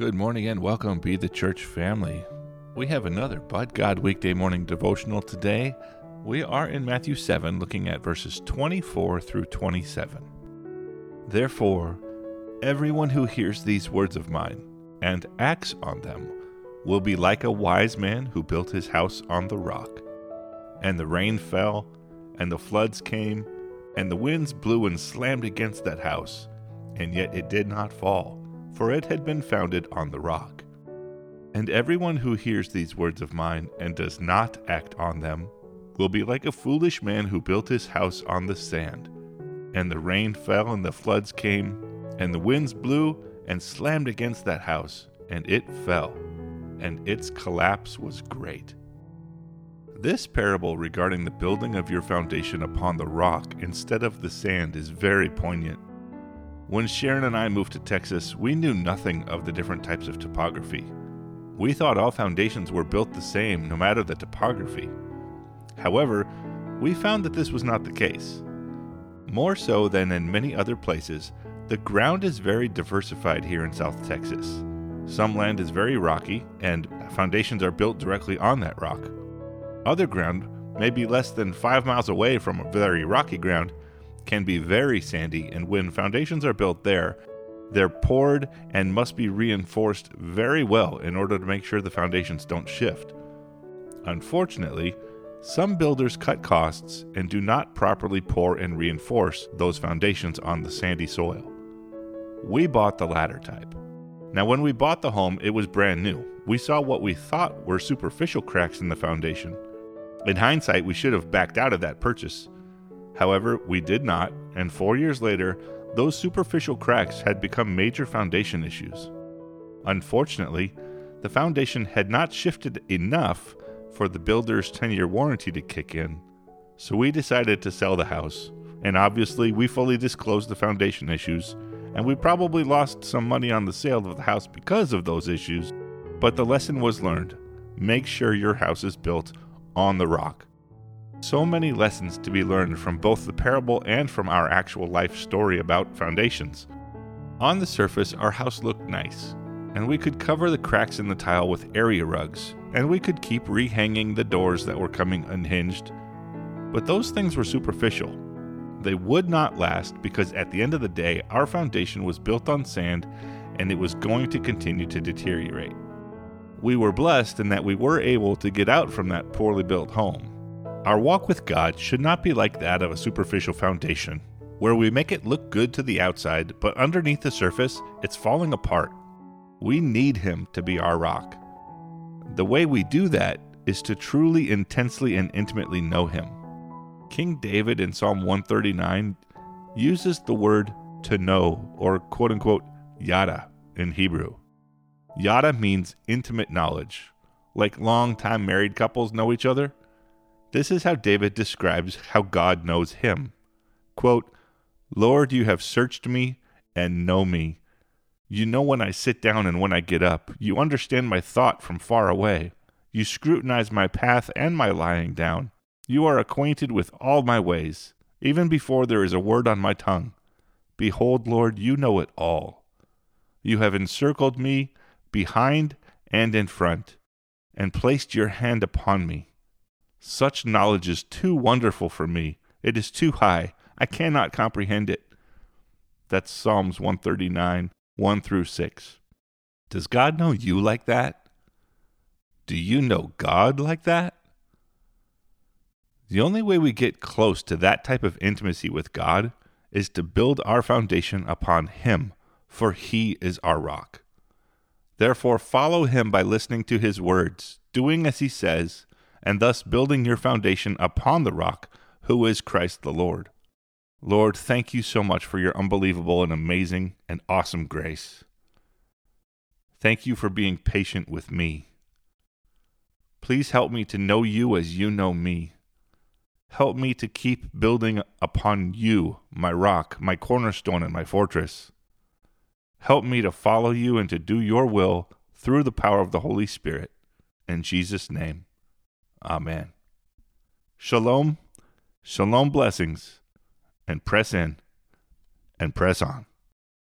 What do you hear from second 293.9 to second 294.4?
press